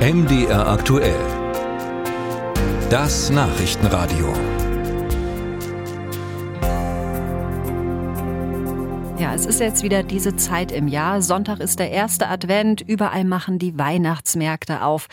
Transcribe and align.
MDR 0.00 0.66
aktuell. 0.66 1.20
Das 2.88 3.28
Nachrichtenradio. 3.28 4.32
Ja, 9.18 9.34
es 9.34 9.44
ist 9.44 9.60
jetzt 9.60 9.82
wieder 9.82 10.02
diese 10.02 10.36
Zeit 10.36 10.72
im 10.72 10.88
Jahr. 10.88 11.20
Sonntag 11.20 11.60
ist 11.60 11.78
der 11.80 11.90
erste 11.90 12.28
Advent. 12.28 12.80
Überall 12.80 13.24
machen 13.26 13.58
die 13.58 13.78
Weihnachtsmärkte 13.78 14.82
auf. 14.82 15.06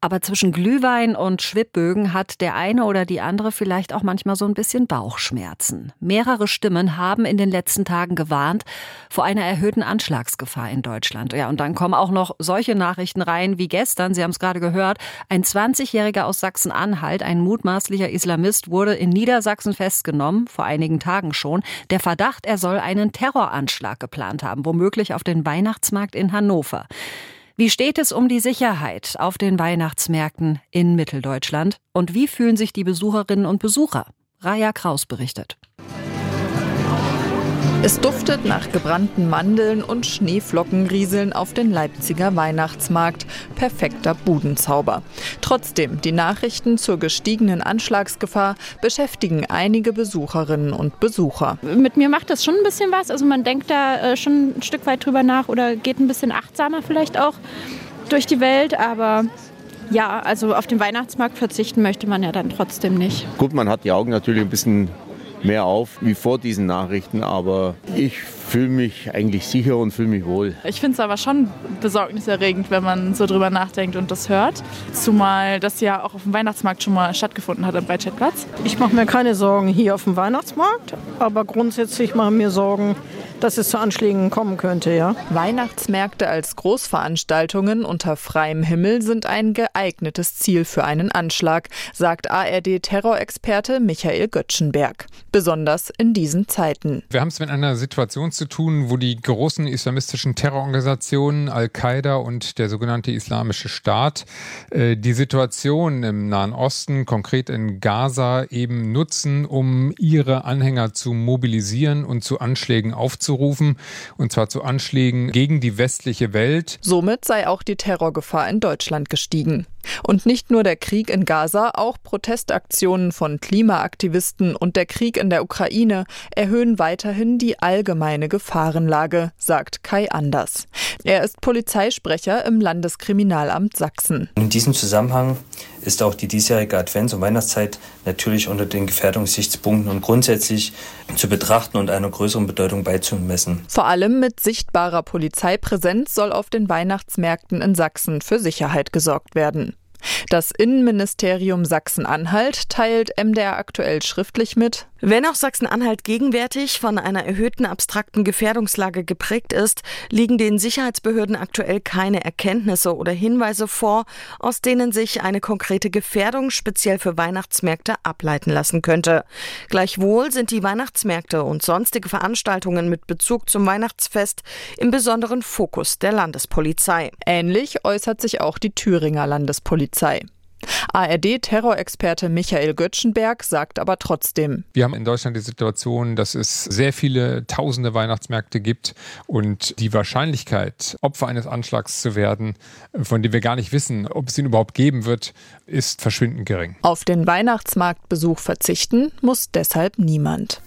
Aber 0.00 0.20
zwischen 0.20 0.52
Glühwein 0.52 1.16
und 1.16 1.42
Schwibbögen 1.42 2.12
hat 2.12 2.40
der 2.40 2.54
eine 2.54 2.84
oder 2.84 3.04
die 3.04 3.20
andere 3.20 3.50
vielleicht 3.50 3.92
auch 3.92 4.04
manchmal 4.04 4.36
so 4.36 4.44
ein 4.44 4.54
bisschen 4.54 4.86
Bauchschmerzen. 4.86 5.92
Mehrere 5.98 6.46
Stimmen 6.46 6.96
haben 6.96 7.24
in 7.24 7.36
den 7.36 7.50
letzten 7.50 7.84
Tagen 7.84 8.14
gewarnt 8.14 8.62
vor 9.10 9.24
einer 9.24 9.42
erhöhten 9.42 9.82
Anschlagsgefahr 9.82 10.70
in 10.70 10.82
Deutschland. 10.82 11.32
Ja, 11.32 11.48
und 11.48 11.58
dann 11.58 11.74
kommen 11.74 11.94
auch 11.94 12.12
noch 12.12 12.36
solche 12.38 12.76
Nachrichten 12.76 13.22
rein 13.22 13.58
wie 13.58 13.66
gestern. 13.66 14.14
Sie 14.14 14.22
haben 14.22 14.30
es 14.30 14.38
gerade 14.38 14.60
gehört. 14.60 14.98
Ein 15.28 15.42
20-Jähriger 15.42 16.22
aus 16.22 16.38
Sachsen-Anhalt, 16.38 17.24
ein 17.24 17.40
mutmaßlicher 17.40 18.08
Islamist, 18.08 18.70
wurde 18.70 18.94
in 18.94 19.10
Niedersachsen 19.10 19.74
festgenommen, 19.74 20.46
vor 20.46 20.64
einigen 20.64 21.00
Tagen 21.00 21.34
schon. 21.34 21.64
Der 21.90 21.98
Verdacht, 21.98 22.46
er 22.46 22.58
soll 22.58 22.78
einen 22.78 23.10
Terroranschlag 23.10 23.98
geplant 23.98 24.44
haben, 24.44 24.64
womöglich 24.64 25.12
auf 25.12 25.24
den 25.24 25.44
Weihnachtsmarkt 25.44 26.14
in 26.14 26.30
Hannover. 26.30 26.86
Wie 27.60 27.70
steht 27.70 27.98
es 27.98 28.12
um 28.12 28.28
die 28.28 28.38
Sicherheit 28.38 29.16
auf 29.18 29.36
den 29.36 29.58
Weihnachtsmärkten 29.58 30.60
in 30.70 30.94
Mitteldeutschland? 30.94 31.78
Und 31.92 32.14
wie 32.14 32.28
fühlen 32.28 32.56
sich 32.56 32.72
die 32.72 32.84
Besucherinnen 32.84 33.46
und 33.46 33.58
Besucher? 33.58 34.06
Raja 34.38 34.72
Kraus 34.72 35.06
berichtet. 35.06 35.58
Es 37.80 38.00
duftet 38.00 38.44
nach 38.44 38.72
gebrannten 38.72 39.30
Mandeln 39.30 39.84
und 39.84 40.04
Schneeflocken 40.04 40.88
rieseln 40.88 41.32
auf 41.32 41.54
den 41.54 41.70
Leipziger 41.70 42.34
Weihnachtsmarkt. 42.34 43.24
Perfekter 43.54 44.16
Budenzauber. 44.16 45.02
Trotzdem, 45.40 46.00
die 46.00 46.10
Nachrichten 46.10 46.76
zur 46.76 46.98
gestiegenen 46.98 47.62
Anschlagsgefahr 47.62 48.56
beschäftigen 48.82 49.46
einige 49.48 49.92
Besucherinnen 49.92 50.72
und 50.72 50.98
Besucher. 50.98 51.58
Mit 51.62 51.96
mir 51.96 52.08
macht 52.08 52.30
das 52.30 52.44
schon 52.44 52.56
ein 52.56 52.64
bisschen 52.64 52.90
was. 52.90 53.12
Also 53.12 53.24
man 53.24 53.44
denkt 53.44 53.70
da 53.70 54.12
äh, 54.12 54.16
schon 54.16 54.54
ein 54.56 54.62
Stück 54.62 54.84
weit 54.84 55.06
drüber 55.06 55.22
nach 55.22 55.48
oder 55.48 55.76
geht 55.76 56.00
ein 56.00 56.08
bisschen 56.08 56.32
achtsamer 56.32 56.82
vielleicht 56.82 57.18
auch 57.18 57.34
durch 58.08 58.26
die 58.26 58.40
Welt, 58.40 58.76
aber 58.76 59.24
ja, 59.90 60.18
also 60.20 60.54
auf 60.54 60.66
den 60.66 60.80
Weihnachtsmarkt 60.80 61.38
verzichten 61.38 61.82
möchte 61.82 62.08
man 62.08 62.24
ja 62.24 62.32
dann 62.32 62.50
trotzdem 62.50 62.94
nicht. 62.94 63.26
Gut, 63.38 63.52
man 63.52 63.68
hat 63.68 63.84
die 63.84 63.92
Augen 63.92 64.10
natürlich 64.10 64.42
ein 64.42 64.50
bisschen 64.50 64.90
mehr 65.42 65.64
auf 65.64 65.98
wie 66.00 66.14
vor 66.14 66.38
diesen 66.38 66.66
Nachrichten, 66.66 67.22
aber 67.22 67.74
ich 67.94 68.18
fühle 68.20 68.68
mich 68.68 69.14
eigentlich 69.14 69.46
sicher 69.46 69.76
und 69.76 69.90
fühle 69.90 70.08
mich 70.08 70.24
wohl. 70.24 70.54
Ich 70.64 70.80
finde 70.80 70.94
es 70.94 71.00
aber 71.00 71.16
schon 71.16 71.48
besorgniserregend, 71.80 72.70
wenn 72.70 72.82
man 72.82 73.14
so 73.14 73.26
drüber 73.26 73.50
nachdenkt 73.50 73.96
und 73.96 74.10
das 74.10 74.28
hört. 74.28 74.62
Zumal 74.92 75.60
das 75.60 75.80
ja 75.80 76.02
auch 76.02 76.14
auf 76.14 76.22
dem 76.22 76.32
Weihnachtsmarkt 76.32 76.82
schon 76.82 76.94
mal 76.94 77.14
stattgefunden 77.14 77.66
hat 77.66 77.76
am 77.76 77.84
Breitscheidplatz. 77.84 78.46
Ich 78.64 78.78
mache 78.78 78.94
mir 78.94 79.06
keine 79.06 79.34
Sorgen 79.34 79.68
hier 79.68 79.94
auf 79.94 80.04
dem 80.04 80.16
Weihnachtsmarkt, 80.16 80.94
aber 81.18 81.44
grundsätzlich 81.44 82.14
mache 82.14 82.30
ich 82.30 82.38
mir 82.38 82.50
Sorgen, 82.50 82.96
dass 83.40 83.58
es 83.58 83.68
zu 83.70 83.78
Anschlägen 83.78 84.30
kommen 84.30 84.56
könnte, 84.56 84.92
ja. 84.92 85.14
Weihnachtsmärkte 85.30 86.28
als 86.28 86.56
Großveranstaltungen 86.56 87.84
unter 87.84 88.16
freiem 88.16 88.62
Himmel 88.62 89.02
sind 89.02 89.26
ein 89.26 89.54
geeignetes 89.54 90.36
Ziel 90.36 90.64
für 90.64 90.84
einen 90.84 91.12
Anschlag, 91.12 91.68
sagt 91.94 92.30
ARD-Terrorexperte 92.30 93.80
Michael 93.80 94.28
Göttschenberg. 94.28 95.06
Besonders 95.30 95.90
in 95.98 96.14
diesen 96.14 96.48
Zeiten. 96.48 97.02
Wir 97.10 97.20
haben 97.20 97.28
es 97.28 97.38
mit 97.38 97.50
einer 97.50 97.76
Situation 97.76 98.32
zu 98.32 98.46
tun, 98.46 98.90
wo 98.90 98.96
die 98.96 99.16
großen 99.16 99.66
islamistischen 99.66 100.34
Terrororganisationen 100.34 101.48
Al-Qaida 101.48 102.16
und 102.16 102.58
der 102.58 102.68
sogenannte 102.68 103.12
Islamische 103.12 103.68
Staat 103.68 104.24
äh, 104.70 104.96
die 104.96 105.12
Situation 105.12 106.02
im 106.02 106.28
Nahen 106.28 106.52
Osten, 106.52 107.04
konkret 107.04 107.50
in 107.50 107.80
Gaza, 107.80 108.44
eben 108.50 108.92
nutzen, 108.92 109.44
um 109.44 109.92
ihre 109.98 110.44
Anhänger 110.44 110.94
zu 110.94 111.12
mobilisieren 111.12 112.04
und 112.04 112.24
zu 112.24 112.40
Anschlägen 112.40 112.94
aufzurufen, 113.28 113.76
und 114.16 114.32
zwar 114.32 114.48
zu 114.48 114.62
Anschlägen 114.62 115.30
gegen 115.32 115.60
die 115.60 115.78
westliche 115.78 116.32
Welt. 116.32 116.78
Somit 116.80 117.24
sei 117.24 117.46
auch 117.46 117.62
die 117.62 117.76
Terrorgefahr 117.76 118.48
in 118.48 118.60
Deutschland 118.60 119.10
gestiegen. 119.10 119.66
Und 120.02 120.26
nicht 120.26 120.50
nur 120.50 120.64
der 120.64 120.76
Krieg 120.76 121.08
in 121.08 121.24
Gaza, 121.24 121.70
auch 121.74 121.96
Protestaktionen 122.02 123.12
von 123.12 123.40
Klimaaktivisten 123.40 124.54
und 124.54 124.76
der 124.76 124.86
Krieg 124.86 125.16
in 125.16 125.30
der 125.30 125.42
Ukraine 125.42 126.04
erhöhen 126.34 126.78
weiterhin 126.78 127.38
die 127.38 127.58
allgemeine 127.58 128.28
Gefahrenlage, 128.28 129.32
sagt 129.38 129.82
Kai 129.82 130.10
Anders. 130.10 130.66
Er 131.04 131.22
ist 131.22 131.40
Polizeisprecher 131.40 132.44
im 132.44 132.60
Landeskriminalamt 132.60 133.76
Sachsen. 133.76 134.28
In 134.36 134.50
diesem 134.50 134.74
Zusammenhang 134.74 135.38
ist 135.88 136.02
auch 136.02 136.14
die 136.14 136.28
diesjährige 136.28 136.78
Advents- 136.78 137.14
und 137.14 137.22
Weihnachtszeit 137.22 137.78
natürlich 138.04 138.46
unter 138.46 138.66
den 138.66 138.86
Gefährdungssichtspunkten 138.86 139.90
und 139.90 140.02
grundsätzlich 140.02 140.74
zu 141.16 141.28
betrachten 141.28 141.78
und 141.78 141.90
einer 141.90 142.10
größeren 142.10 142.46
Bedeutung 142.46 142.84
beizumessen. 142.84 143.64
Vor 143.68 143.86
allem 143.86 144.20
mit 144.20 144.38
sichtbarer 144.38 145.02
Polizeipräsenz 145.02 146.14
soll 146.14 146.30
auf 146.30 146.50
den 146.50 146.68
Weihnachtsmärkten 146.68 147.62
in 147.62 147.74
Sachsen 147.74 148.20
für 148.20 148.38
Sicherheit 148.38 148.92
gesorgt 148.92 149.34
werden. 149.34 149.74
Das 150.28 150.52
Innenministerium 150.56 151.64
Sachsen-Anhalt 151.64 152.68
teilt 152.68 153.12
MDR 153.18 153.56
aktuell 153.56 154.02
schriftlich 154.02 154.54
mit, 154.54 154.86
wenn 155.00 155.26
auch 155.26 155.34
Sachsen-Anhalt 155.34 156.02
gegenwärtig 156.02 156.80
von 156.80 156.98
einer 156.98 157.24
erhöhten 157.24 157.66
abstrakten 157.66 158.24
Gefährdungslage 158.24 159.04
geprägt 159.04 159.52
ist, 159.52 159.82
liegen 160.10 160.38
den 160.38 160.58
Sicherheitsbehörden 160.58 161.36
aktuell 161.36 161.80
keine 161.80 162.24
Erkenntnisse 162.24 162.96
oder 162.96 163.12
Hinweise 163.12 163.68
vor, 163.68 164.06
aus 164.40 164.60
denen 164.60 164.90
sich 164.90 165.22
eine 165.22 165.40
konkrete 165.40 165.90
Gefährdung 165.90 166.50
speziell 166.50 166.98
für 166.98 167.16
Weihnachtsmärkte 167.16 167.94
ableiten 168.02 168.50
lassen 168.50 168.82
könnte. 168.82 169.24
Gleichwohl 169.68 170.32
sind 170.32 170.50
die 170.50 170.62
Weihnachtsmärkte 170.62 171.44
und 171.44 171.62
sonstige 171.62 172.08
Veranstaltungen 172.08 172.88
mit 172.88 173.06
Bezug 173.06 173.48
zum 173.48 173.66
Weihnachtsfest 173.66 174.42
im 174.78 174.90
besonderen 174.90 175.42
Fokus 175.42 175.98
der 175.98 176.12
Landespolizei. 176.12 177.12
Ähnlich 177.24 177.84
äußert 177.84 178.20
sich 178.20 178.40
auch 178.40 178.58
die 178.58 178.74
Thüringer 178.74 179.26
Landespolizei. 179.26 180.22
ARD-Terrorexperte 180.92 182.28
Michael 182.28 182.74
Göttschenberg 182.74 183.42
sagt 183.42 183.78
aber 183.78 183.98
trotzdem. 183.98 184.64
Wir 184.72 184.84
haben 184.84 184.94
in 184.94 185.04
Deutschland 185.04 185.36
die 185.36 185.40
Situation, 185.40 186.16
dass 186.16 186.34
es 186.34 186.64
sehr 186.64 186.92
viele 186.92 187.46
tausende 187.46 187.94
Weihnachtsmärkte 187.94 188.60
gibt 188.60 188.94
und 189.26 189.78
die 189.78 189.92
Wahrscheinlichkeit, 189.92 190.96
Opfer 191.02 191.26
eines 191.26 191.46
Anschlags 191.46 192.02
zu 192.02 192.14
werden, 192.14 192.54
von 193.00 193.22
dem 193.22 193.32
wir 193.32 193.40
gar 193.40 193.56
nicht 193.56 193.72
wissen, 193.72 194.08
ob 194.08 194.28
es 194.28 194.38
ihn 194.38 194.46
überhaupt 194.46 194.74
geben 194.74 195.04
wird, 195.04 195.34
ist 195.66 196.00
verschwindend 196.00 196.46
gering. 196.46 196.76
Auf 196.82 197.04
den 197.04 197.26
Weihnachtsmarktbesuch 197.26 198.38
verzichten 198.38 199.12
muss 199.20 199.50
deshalb 199.50 199.98
niemand. 199.98 200.62